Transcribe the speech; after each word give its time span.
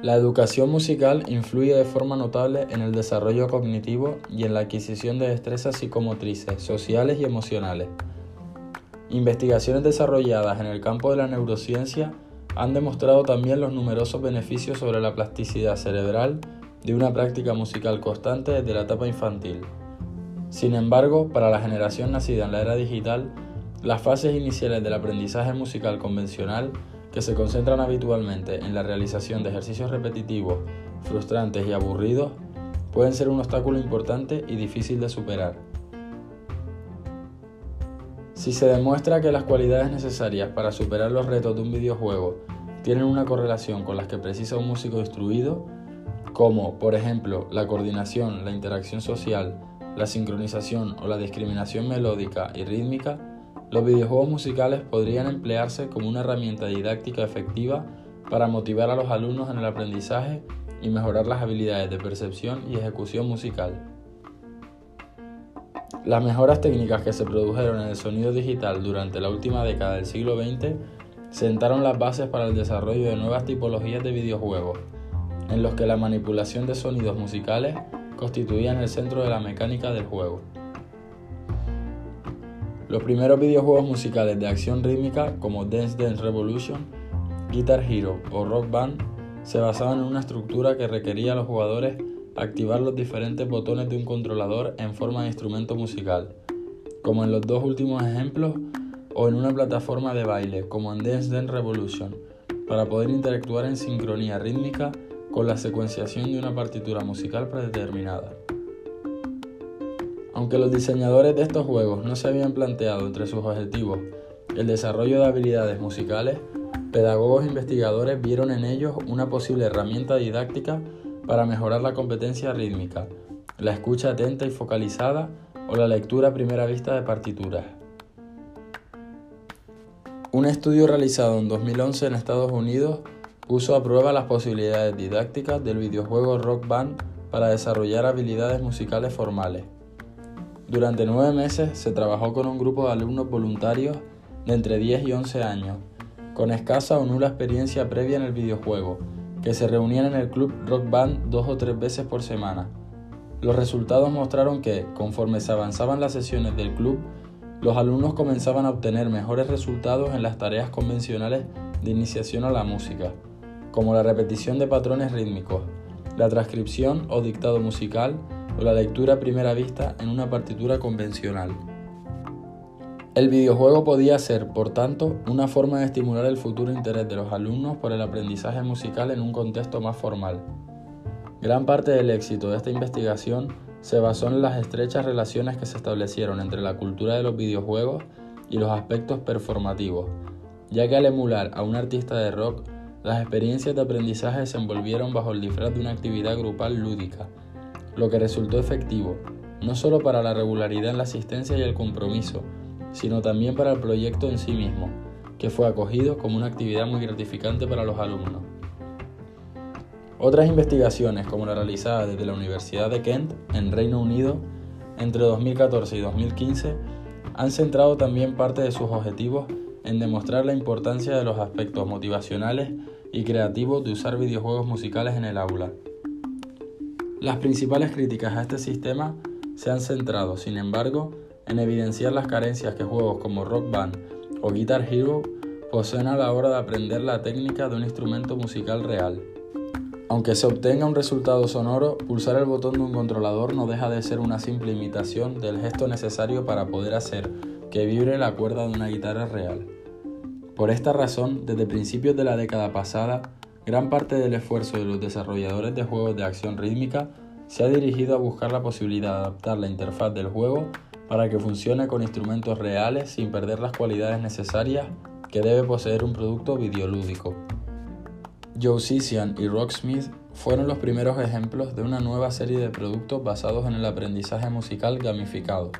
La 0.00 0.14
educación 0.14 0.70
musical 0.70 1.24
influye 1.26 1.74
de 1.74 1.84
forma 1.84 2.14
notable 2.14 2.68
en 2.70 2.82
el 2.82 2.92
desarrollo 2.92 3.48
cognitivo 3.48 4.18
y 4.30 4.44
en 4.44 4.54
la 4.54 4.60
adquisición 4.60 5.18
de 5.18 5.28
destrezas 5.28 5.76
psicomotrices, 5.76 6.62
sociales 6.62 7.18
y 7.18 7.24
emocionales. 7.24 7.88
Investigaciones 9.10 9.82
desarrolladas 9.82 10.60
en 10.60 10.66
el 10.66 10.80
campo 10.80 11.10
de 11.10 11.16
la 11.16 11.26
neurociencia 11.26 12.12
han 12.54 12.74
demostrado 12.74 13.24
también 13.24 13.60
los 13.60 13.72
numerosos 13.72 14.22
beneficios 14.22 14.78
sobre 14.78 15.00
la 15.00 15.16
plasticidad 15.16 15.74
cerebral 15.74 16.40
de 16.84 16.94
una 16.94 17.12
práctica 17.12 17.52
musical 17.54 17.98
constante 17.98 18.52
desde 18.52 18.74
la 18.74 18.82
etapa 18.82 19.08
infantil. 19.08 19.62
Sin 20.48 20.76
embargo, 20.76 21.28
para 21.30 21.50
la 21.50 21.60
generación 21.60 22.12
nacida 22.12 22.44
en 22.44 22.52
la 22.52 22.60
era 22.60 22.76
digital, 22.76 23.32
las 23.82 24.00
fases 24.00 24.36
iniciales 24.36 24.80
del 24.84 24.94
aprendizaje 24.94 25.54
musical 25.54 25.98
convencional 25.98 26.70
que 27.18 27.22
se 27.22 27.34
concentran 27.34 27.80
habitualmente 27.80 28.64
en 28.64 28.76
la 28.76 28.84
realización 28.84 29.42
de 29.42 29.50
ejercicios 29.50 29.90
repetitivos, 29.90 30.58
frustrantes 31.02 31.66
y 31.66 31.72
aburridos, 31.72 32.30
pueden 32.92 33.12
ser 33.12 33.28
un 33.28 33.40
obstáculo 33.40 33.80
importante 33.80 34.44
y 34.46 34.54
difícil 34.54 35.00
de 35.00 35.08
superar. 35.08 35.56
Si 38.34 38.52
se 38.52 38.66
demuestra 38.66 39.20
que 39.20 39.32
las 39.32 39.42
cualidades 39.42 39.90
necesarias 39.90 40.50
para 40.50 40.70
superar 40.70 41.10
los 41.10 41.26
retos 41.26 41.56
de 41.56 41.62
un 41.62 41.72
videojuego 41.72 42.36
tienen 42.84 43.02
una 43.02 43.24
correlación 43.24 43.82
con 43.82 43.96
las 43.96 44.06
que 44.06 44.18
precisa 44.18 44.56
un 44.56 44.68
músico 44.68 45.00
instruido, 45.00 45.66
como 46.32 46.78
por 46.78 46.94
ejemplo 46.94 47.48
la 47.50 47.66
coordinación, 47.66 48.44
la 48.44 48.52
interacción 48.52 49.00
social, 49.00 49.58
la 49.96 50.06
sincronización 50.06 50.94
o 51.02 51.08
la 51.08 51.16
discriminación 51.16 51.88
melódica 51.88 52.52
y 52.54 52.62
rítmica, 52.62 53.18
los 53.70 53.84
videojuegos 53.84 54.28
musicales 54.28 54.80
podrían 54.80 55.26
emplearse 55.26 55.88
como 55.88 56.08
una 56.08 56.20
herramienta 56.20 56.66
didáctica 56.66 57.22
efectiva 57.22 57.84
para 58.30 58.48
motivar 58.48 58.90
a 58.90 58.96
los 58.96 59.10
alumnos 59.10 59.50
en 59.50 59.58
el 59.58 59.64
aprendizaje 59.64 60.42
y 60.80 60.88
mejorar 60.88 61.26
las 61.26 61.42
habilidades 61.42 61.90
de 61.90 61.98
percepción 61.98 62.62
y 62.70 62.76
ejecución 62.76 63.28
musical. 63.28 63.84
Las 66.04 66.24
mejoras 66.24 66.60
técnicas 66.60 67.02
que 67.02 67.12
se 67.12 67.24
produjeron 67.24 67.80
en 67.80 67.88
el 67.88 67.96
sonido 67.96 68.32
digital 68.32 68.82
durante 68.82 69.20
la 69.20 69.28
última 69.28 69.64
década 69.64 69.96
del 69.96 70.06
siglo 70.06 70.42
XX 70.42 70.76
sentaron 71.30 71.82
las 71.82 71.98
bases 71.98 72.28
para 72.28 72.46
el 72.46 72.54
desarrollo 72.54 73.04
de 73.04 73.16
nuevas 73.16 73.44
tipologías 73.44 74.02
de 74.02 74.12
videojuegos, 74.12 74.78
en 75.50 75.62
los 75.62 75.74
que 75.74 75.86
la 75.86 75.98
manipulación 75.98 76.66
de 76.66 76.74
sonidos 76.74 77.18
musicales 77.18 77.76
constituía 78.16 78.80
el 78.80 78.88
centro 78.88 79.22
de 79.22 79.28
la 79.28 79.40
mecánica 79.40 79.90
del 79.92 80.06
juego. 80.06 80.40
Los 82.88 83.02
primeros 83.02 83.38
videojuegos 83.38 83.86
musicales 83.86 84.40
de 84.40 84.48
acción 84.48 84.82
rítmica 84.82 85.36
como 85.40 85.66
Dance 85.66 85.94
Dance 86.02 86.22
Revolution, 86.22 86.86
Guitar 87.52 87.84
Hero 87.84 88.18
o 88.32 88.46
Rock 88.46 88.70
Band 88.70 89.02
se 89.42 89.58
basaban 89.58 89.98
en 89.98 90.04
una 90.04 90.20
estructura 90.20 90.78
que 90.78 90.88
requería 90.88 91.32
a 91.32 91.34
los 91.34 91.46
jugadores 91.46 91.98
activar 92.34 92.80
los 92.80 92.94
diferentes 92.94 93.46
botones 93.46 93.90
de 93.90 93.96
un 93.98 94.06
controlador 94.06 94.74
en 94.78 94.94
forma 94.94 95.20
de 95.20 95.26
instrumento 95.26 95.74
musical, 95.74 96.34
como 97.02 97.24
en 97.24 97.30
los 97.30 97.42
dos 97.42 97.62
últimos 97.62 98.02
ejemplos, 98.02 98.54
o 99.14 99.28
en 99.28 99.34
una 99.34 99.52
plataforma 99.52 100.14
de 100.14 100.24
baile, 100.24 100.66
como 100.66 100.90
en 100.90 101.00
Dance 101.02 101.30
Dance 101.30 101.52
Revolution, 101.52 102.16
para 102.66 102.86
poder 102.86 103.10
interactuar 103.10 103.66
en 103.66 103.76
sincronía 103.76 104.38
rítmica 104.38 104.92
con 105.30 105.46
la 105.46 105.58
secuenciación 105.58 106.32
de 106.32 106.38
una 106.38 106.54
partitura 106.54 107.04
musical 107.04 107.50
predeterminada. 107.50 108.32
Aunque 110.38 110.56
los 110.56 110.70
diseñadores 110.70 111.34
de 111.34 111.42
estos 111.42 111.66
juegos 111.66 112.04
no 112.04 112.14
se 112.14 112.28
habían 112.28 112.52
planteado 112.52 113.04
entre 113.04 113.26
sus 113.26 113.44
objetivos 113.44 113.98
el 114.54 114.68
desarrollo 114.68 115.18
de 115.18 115.26
habilidades 115.26 115.80
musicales, 115.80 116.38
pedagogos 116.92 117.44
e 117.44 117.48
investigadores 117.48 118.22
vieron 118.22 118.52
en 118.52 118.64
ellos 118.64 118.94
una 119.08 119.28
posible 119.28 119.64
herramienta 119.64 120.14
didáctica 120.14 120.80
para 121.26 121.44
mejorar 121.44 121.80
la 121.80 121.92
competencia 121.92 122.52
rítmica, 122.52 123.08
la 123.58 123.72
escucha 123.72 124.10
atenta 124.10 124.46
y 124.46 124.50
focalizada 124.50 125.28
o 125.68 125.74
la 125.74 125.88
lectura 125.88 126.28
a 126.28 126.34
primera 126.34 126.66
vista 126.66 126.94
de 126.94 127.02
partituras. 127.02 127.64
Un 130.30 130.46
estudio 130.46 130.86
realizado 130.86 131.36
en 131.40 131.48
2011 131.48 132.06
en 132.06 132.14
Estados 132.14 132.52
Unidos 132.52 133.00
puso 133.48 133.74
a 133.74 133.82
prueba 133.82 134.12
las 134.12 134.26
posibilidades 134.26 134.96
didácticas 134.96 135.64
del 135.64 135.78
videojuego 135.78 136.38
Rock 136.38 136.68
Band 136.68 137.02
para 137.32 137.48
desarrollar 137.48 138.06
habilidades 138.06 138.62
musicales 138.62 139.12
formales. 139.12 139.64
Durante 140.68 141.06
nueve 141.06 141.32
meses 141.32 141.78
se 141.78 141.92
trabajó 141.92 142.34
con 142.34 142.46
un 142.46 142.58
grupo 142.58 142.84
de 142.84 142.92
alumnos 142.92 143.30
voluntarios 143.30 143.96
de 144.44 144.52
entre 144.52 144.76
10 144.76 145.08
y 145.08 145.12
11 145.12 145.42
años, 145.42 145.78
con 146.34 146.50
escasa 146.50 146.98
o 146.98 147.06
nula 147.06 147.28
experiencia 147.28 147.88
previa 147.88 148.18
en 148.18 148.22
el 148.22 148.32
videojuego, 148.34 148.98
que 149.40 149.54
se 149.54 149.66
reunían 149.66 150.04
en 150.04 150.14
el 150.14 150.28
club 150.28 150.52
Rock 150.66 150.90
Band 150.90 151.30
dos 151.30 151.48
o 151.48 151.56
tres 151.56 151.78
veces 151.78 152.04
por 152.04 152.22
semana. 152.22 152.68
Los 153.40 153.56
resultados 153.56 154.12
mostraron 154.12 154.60
que, 154.60 154.84
conforme 154.94 155.40
se 155.40 155.52
avanzaban 155.52 156.00
las 156.00 156.12
sesiones 156.12 156.54
del 156.54 156.74
club, 156.74 156.98
los 157.62 157.78
alumnos 157.78 158.12
comenzaban 158.12 158.66
a 158.66 158.70
obtener 158.70 159.08
mejores 159.08 159.46
resultados 159.46 160.14
en 160.14 160.22
las 160.22 160.36
tareas 160.36 160.68
convencionales 160.68 161.46
de 161.82 161.90
iniciación 161.92 162.44
a 162.44 162.50
la 162.50 162.64
música, 162.64 163.14
como 163.72 163.94
la 163.94 164.02
repetición 164.02 164.58
de 164.58 164.66
patrones 164.66 165.12
rítmicos, 165.12 165.62
la 166.18 166.28
transcripción 166.28 167.06
o 167.08 167.22
dictado 167.22 167.58
musical, 167.58 168.16
o 168.58 168.62
la 168.62 168.72
lectura 168.72 169.14
a 169.14 169.20
primera 169.20 169.54
vista 169.54 169.94
en 170.00 170.08
una 170.08 170.28
partitura 170.28 170.78
convencional. 170.78 171.56
El 173.14 173.28
videojuego 173.28 173.84
podía 173.84 174.18
ser, 174.18 174.48
por 174.48 174.70
tanto, 174.70 175.16
una 175.28 175.48
forma 175.48 175.80
de 175.80 175.86
estimular 175.86 176.24
el 176.24 176.36
futuro 176.36 176.72
interés 176.72 177.08
de 177.08 177.16
los 177.16 177.32
alumnos 177.32 177.76
por 177.76 177.92
el 177.92 178.00
aprendizaje 178.00 178.62
musical 178.62 179.10
en 179.10 179.20
un 179.20 179.32
contexto 179.32 179.80
más 179.80 179.96
formal. 179.96 180.40
Gran 181.40 181.66
parte 181.66 181.92
del 181.92 182.10
éxito 182.10 182.50
de 182.50 182.56
esta 182.56 182.70
investigación 182.70 183.48
se 183.80 184.00
basó 184.00 184.26
en 184.28 184.42
las 184.42 184.56
estrechas 184.58 185.04
relaciones 185.04 185.56
que 185.56 185.66
se 185.66 185.76
establecieron 185.76 186.40
entre 186.40 186.60
la 186.60 186.76
cultura 186.76 187.14
de 187.14 187.22
los 187.22 187.36
videojuegos 187.36 188.02
y 188.50 188.58
los 188.58 188.70
aspectos 188.70 189.20
performativos, 189.20 190.06
ya 190.70 190.88
que 190.88 190.96
al 190.96 191.06
emular 191.06 191.50
a 191.54 191.62
un 191.62 191.76
artista 191.76 192.16
de 192.16 192.30
rock, 192.30 192.62
las 193.04 193.20
experiencias 193.20 193.74
de 193.74 193.82
aprendizaje 193.82 194.46
se 194.46 194.58
envolvieron 194.58 195.12
bajo 195.12 195.32
el 195.32 195.40
disfraz 195.40 195.72
de 195.74 195.80
una 195.80 195.90
actividad 195.90 196.36
grupal 196.36 196.76
lúdica, 196.76 197.28
lo 197.98 198.08
que 198.08 198.18
resultó 198.18 198.58
efectivo, 198.58 199.16
no 199.60 199.74
solo 199.74 199.98
para 199.98 200.22
la 200.22 200.32
regularidad 200.32 200.90
en 200.90 200.98
la 200.98 201.02
asistencia 201.02 201.58
y 201.58 201.62
el 201.62 201.74
compromiso, 201.74 202.42
sino 202.92 203.20
también 203.22 203.56
para 203.56 203.72
el 203.72 203.80
proyecto 203.80 204.30
en 204.30 204.38
sí 204.38 204.52
mismo, 204.52 204.88
que 205.36 205.50
fue 205.50 205.66
acogido 205.66 206.16
como 206.16 206.36
una 206.36 206.46
actividad 206.46 206.86
muy 206.86 207.00
gratificante 207.00 207.66
para 207.66 207.84
los 207.84 207.98
alumnos. 207.98 208.42
Otras 210.20 210.48
investigaciones, 210.48 211.26
como 211.26 211.46
la 211.46 211.54
realizada 211.54 212.06
desde 212.06 212.24
la 212.24 212.34
Universidad 212.34 212.88
de 212.88 213.02
Kent, 213.02 213.34
en 213.54 213.72
Reino 213.72 214.00
Unido, 214.00 214.36
entre 214.98 215.22
2014 215.22 215.96
y 215.96 216.00
2015, 216.00 216.76
han 217.34 217.50
centrado 217.50 217.96
también 217.96 218.36
parte 218.36 218.62
de 218.62 218.72
sus 218.72 218.90
objetivos 218.90 219.46
en 219.84 219.98
demostrar 219.98 220.44
la 220.44 220.52
importancia 220.52 221.16
de 221.16 221.24
los 221.24 221.38
aspectos 221.38 221.86
motivacionales 221.86 222.70
y 223.12 223.24
creativos 223.24 223.84
de 223.84 223.92
usar 223.92 224.18
videojuegos 224.18 224.66
musicales 224.66 225.16
en 225.16 225.24
el 225.24 225.38
aula. 225.38 225.72
Las 227.20 227.38
principales 227.38 227.90
críticas 227.90 228.36
a 228.36 228.42
este 228.42 228.58
sistema 228.58 229.16
se 229.56 229.72
han 229.72 229.80
centrado, 229.80 230.36
sin 230.36 230.56
embargo, 230.56 231.10
en 231.48 231.58
evidenciar 231.58 232.12
las 232.12 232.28
carencias 232.28 232.76
que 232.76 232.84
juegos 232.84 233.20
como 233.20 233.44
Rock 233.44 233.72
Band 233.72 233.96
o 234.40 234.52
Guitar 234.52 234.86
Hero 234.88 235.22
poseen 235.72 236.06
a 236.06 236.16
la 236.16 236.32
hora 236.32 236.48
de 236.48 236.58
aprender 236.58 237.00
la 237.00 237.22
técnica 237.22 237.68
de 237.68 237.74
un 237.74 237.82
instrumento 237.82 238.36
musical 238.36 238.84
real. 238.84 239.20
Aunque 240.08 240.36
se 240.36 240.46
obtenga 240.46 240.86
un 240.86 240.94
resultado 240.94 241.48
sonoro, 241.48 241.98
pulsar 241.98 242.36
el 242.36 242.44
botón 242.44 242.74
de 242.74 242.82
un 242.82 242.92
controlador 242.92 243.52
no 243.52 243.66
deja 243.66 243.90
de 243.90 244.00
ser 244.02 244.20
una 244.20 244.38
simple 244.38 244.70
imitación 244.70 245.40
del 245.40 245.60
gesto 245.60 245.88
necesario 245.88 246.46
para 246.46 246.68
poder 246.68 246.94
hacer 246.94 247.28
que 247.72 247.84
vibre 247.84 248.16
la 248.16 248.36
cuerda 248.36 248.68
de 248.68 248.74
una 248.74 248.86
guitarra 248.86 249.26
real. 249.26 249.66
Por 250.54 250.70
esta 250.70 250.92
razón, 250.92 251.46
desde 251.46 251.66
principios 251.66 252.14
de 252.14 252.22
la 252.22 252.36
década 252.36 252.72
pasada, 252.72 253.22
Gran 253.68 253.90
parte 253.90 254.14
del 254.14 254.32
esfuerzo 254.32 254.78
de 254.78 254.86
los 254.86 254.98
desarrolladores 254.98 255.74
de 255.74 255.84
juegos 255.84 256.16
de 256.16 256.24
acción 256.24 256.56
rítmica 256.56 257.10
se 257.48 257.64
ha 257.64 257.68
dirigido 257.68 258.14
a 258.14 258.18
buscar 258.18 258.50
la 258.50 258.62
posibilidad 258.62 259.12
de 259.12 259.18
adaptar 259.18 259.58
la 259.58 259.66
interfaz 259.66 260.14
del 260.14 260.28
juego 260.28 260.70
para 261.06 261.28
que 261.28 261.38
funcione 261.38 261.86
con 261.86 262.00
instrumentos 262.00 262.58
reales 262.58 263.10
sin 263.10 263.30
perder 263.30 263.58
las 263.58 263.72
cualidades 263.72 264.22
necesarias 264.22 264.86
que 265.30 265.42
debe 265.42 265.64
poseer 265.64 266.02
un 266.02 266.14
producto 266.14 266.56
videolúdico. 266.56 267.36
Joe 268.58 268.80
y 269.36 269.48
Rocksmith 269.48 270.06
fueron 270.32 270.66
los 270.66 270.78
primeros 270.78 271.20
ejemplos 271.20 271.76
de 271.76 271.82
una 271.82 272.00
nueva 272.00 272.30
serie 272.30 272.58
de 272.58 272.70
productos 272.70 273.22
basados 273.22 273.66
en 273.66 273.74
el 273.74 273.84
aprendizaje 273.84 274.48
musical 274.48 274.96
gamificado. 274.96 275.72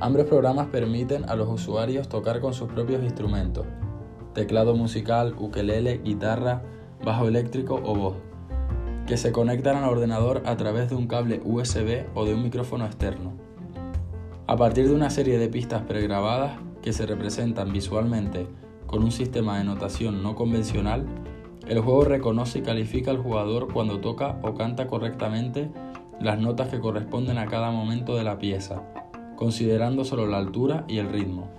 Ambos 0.00 0.24
programas 0.24 0.68
permiten 0.68 1.28
a 1.28 1.36
los 1.36 1.50
usuarios 1.50 2.08
tocar 2.08 2.40
con 2.40 2.54
sus 2.54 2.72
propios 2.72 3.04
instrumentos, 3.04 3.66
teclado 4.32 4.74
musical, 4.74 5.34
ukelele, 5.38 5.98
guitarra, 5.98 6.62
bajo 7.04 7.28
eléctrico 7.28 7.80
o 7.84 7.94
voz, 7.94 8.16
que 9.06 9.16
se 9.16 9.32
conectan 9.32 9.76
al 9.76 9.90
ordenador 9.90 10.42
a 10.46 10.56
través 10.56 10.90
de 10.90 10.96
un 10.96 11.06
cable 11.06 11.40
USB 11.44 12.04
o 12.14 12.24
de 12.24 12.34
un 12.34 12.42
micrófono 12.42 12.84
externo. 12.84 13.32
A 14.46 14.56
partir 14.56 14.88
de 14.88 14.94
una 14.94 15.10
serie 15.10 15.38
de 15.38 15.48
pistas 15.48 15.82
pregrabadas 15.82 16.58
que 16.82 16.92
se 16.92 17.06
representan 17.06 17.72
visualmente 17.72 18.46
con 18.86 19.02
un 19.02 19.12
sistema 19.12 19.58
de 19.58 19.64
notación 19.64 20.22
no 20.22 20.34
convencional, 20.34 21.06
El 21.68 21.80
juego 21.80 22.04
reconoce 22.04 22.60
y 22.60 22.62
califica 22.62 23.10
al 23.10 23.18
jugador 23.18 23.70
cuando 23.70 24.00
toca 24.00 24.38
o 24.42 24.54
canta 24.54 24.86
correctamente 24.86 25.70
las 26.18 26.40
notas 26.40 26.68
que 26.68 26.80
corresponden 26.80 27.36
a 27.36 27.46
cada 27.46 27.70
momento 27.70 28.16
de 28.16 28.24
la 28.24 28.38
pieza, 28.38 28.82
considerando 29.36 30.04
solo 30.04 30.26
la 30.26 30.38
altura 30.38 30.84
y 30.88 30.96
el 30.96 31.10
ritmo. 31.10 31.50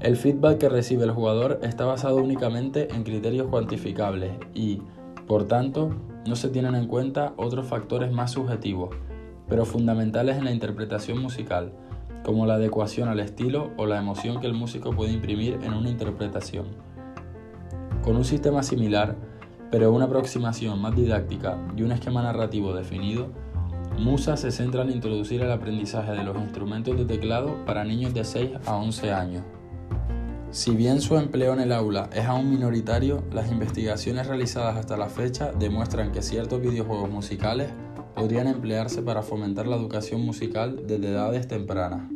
El 0.00 0.16
feedback 0.16 0.56
que 0.56 0.70
recibe 0.70 1.04
el 1.04 1.10
jugador 1.10 1.60
está 1.62 1.84
basado 1.84 2.16
únicamente 2.16 2.88
en 2.94 3.04
criterios 3.04 3.48
cuantificables 3.48 4.32
y, 4.54 4.80
por 5.26 5.44
tanto, 5.44 5.90
no 6.26 6.36
se 6.36 6.48
tienen 6.48 6.74
en 6.74 6.86
cuenta 6.86 7.34
otros 7.36 7.66
factores 7.66 8.10
más 8.10 8.30
subjetivos, 8.30 8.96
pero 9.46 9.66
fundamentales 9.66 10.38
en 10.38 10.46
la 10.46 10.52
interpretación 10.52 11.18
musical, 11.18 11.74
como 12.24 12.46
la 12.46 12.54
adecuación 12.54 13.10
al 13.10 13.20
estilo 13.20 13.72
o 13.76 13.84
la 13.84 13.98
emoción 13.98 14.40
que 14.40 14.46
el 14.46 14.54
músico 14.54 14.90
puede 14.92 15.12
imprimir 15.12 15.58
en 15.62 15.74
una 15.74 15.90
interpretación. 15.90 16.64
Con 18.02 18.16
un 18.16 18.24
sistema 18.24 18.62
similar, 18.62 19.16
pero 19.70 19.92
una 19.92 20.06
aproximación 20.06 20.80
más 20.80 20.96
didáctica 20.96 21.58
y 21.76 21.82
un 21.82 21.92
esquema 21.92 22.22
narrativo 22.22 22.72
definido, 22.72 23.28
Musa 23.98 24.38
se 24.38 24.50
centra 24.50 24.82
en 24.82 24.92
introducir 24.92 25.42
el 25.42 25.52
aprendizaje 25.52 26.12
de 26.12 26.24
los 26.24 26.38
instrumentos 26.38 26.96
de 26.96 27.04
teclado 27.04 27.54
para 27.66 27.84
niños 27.84 28.14
de 28.14 28.24
6 28.24 28.52
a 28.64 28.76
11 28.76 29.12
años. 29.12 29.44
Si 30.52 30.72
bien 30.72 31.00
su 31.00 31.16
empleo 31.16 31.52
en 31.52 31.60
el 31.60 31.70
aula 31.70 32.10
es 32.12 32.24
aún 32.24 32.50
minoritario, 32.50 33.22
las 33.32 33.52
investigaciones 33.52 34.26
realizadas 34.26 34.76
hasta 34.76 34.96
la 34.96 35.08
fecha 35.08 35.52
demuestran 35.52 36.10
que 36.10 36.22
ciertos 36.22 36.60
videojuegos 36.60 37.08
musicales 37.08 37.68
podrían 38.16 38.48
emplearse 38.48 39.00
para 39.00 39.22
fomentar 39.22 39.68
la 39.68 39.76
educación 39.76 40.22
musical 40.22 40.88
desde 40.88 41.10
edades 41.10 41.46
tempranas. 41.46 42.10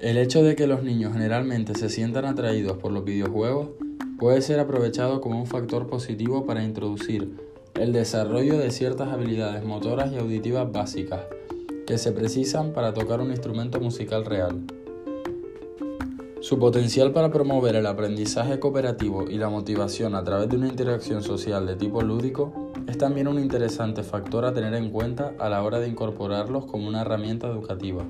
El 0.00 0.16
hecho 0.16 0.44
de 0.44 0.54
que 0.54 0.68
los 0.68 0.84
niños 0.84 1.12
generalmente 1.12 1.74
se 1.74 1.88
sientan 1.88 2.24
atraídos 2.24 2.78
por 2.78 2.92
los 2.92 3.04
videojuegos 3.04 3.70
puede 4.16 4.40
ser 4.40 4.60
aprovechado 4.60 5.20
como 5.20 5.40
un 5.40 5.46
factor 5.46 5.88
positivo 5.88 6.46
para 6.46 6.62
introducir 6.62 7.34
el 7.74 7.92
desarrollo 7.92 8.58
de 8.58 8.70
ciertas 8.70 9.08
habilidades 9.08 9.64
motoras 9.64 10.12
y 10.12 10.18
auditivas 10.18 10.70
básicas 10.70 11.22
que 11.84 11.98
se 11.98 12.12
precisan 12.12 12.72
para 12.72 12.94
tocar 12.94 13.20
un 13.20 13.30
instrumento 13.30 13.80
musical 13.80 14.24
real. 14.24 14.62
Su 16.44 16.58
potencial 16.58 17.10
para 17.10 17.30
promover 17.30 17.74
el 17.74 17.86
aprendizaje 17.86 18.60
cooperativo 18.60 19.30
y 19.30 19.38
la 19.38 19.48
motivación 19.48 20.14
a 20.14 20.22
través 20.24 20.50
de 20.50 20.58
una 20.58 20.68
interacción 20.68 21.22
social 21.22 21.66
de 21.66 21.74
tipo 21.74 22.02
lúdico 22.02 22.70
es 22.86 22.98
también 22.98 23.28
un 23.28 23.38
interesante 23.38 24.02
factor 24.02 24.44
a 24.44 24.52
tener 24.52 24.74
en 24.74 24.90
cuenta 24.90 25.32
a 25.38 25.48
la 25.48 25.62
hora 25.62 25.80
de 25.80 25.88
incorporarlos 25.88 26.66
como 26.66 26.86
una 26.86 27.00
herramienta 27.00 27.46
educativa. 27.46 28.04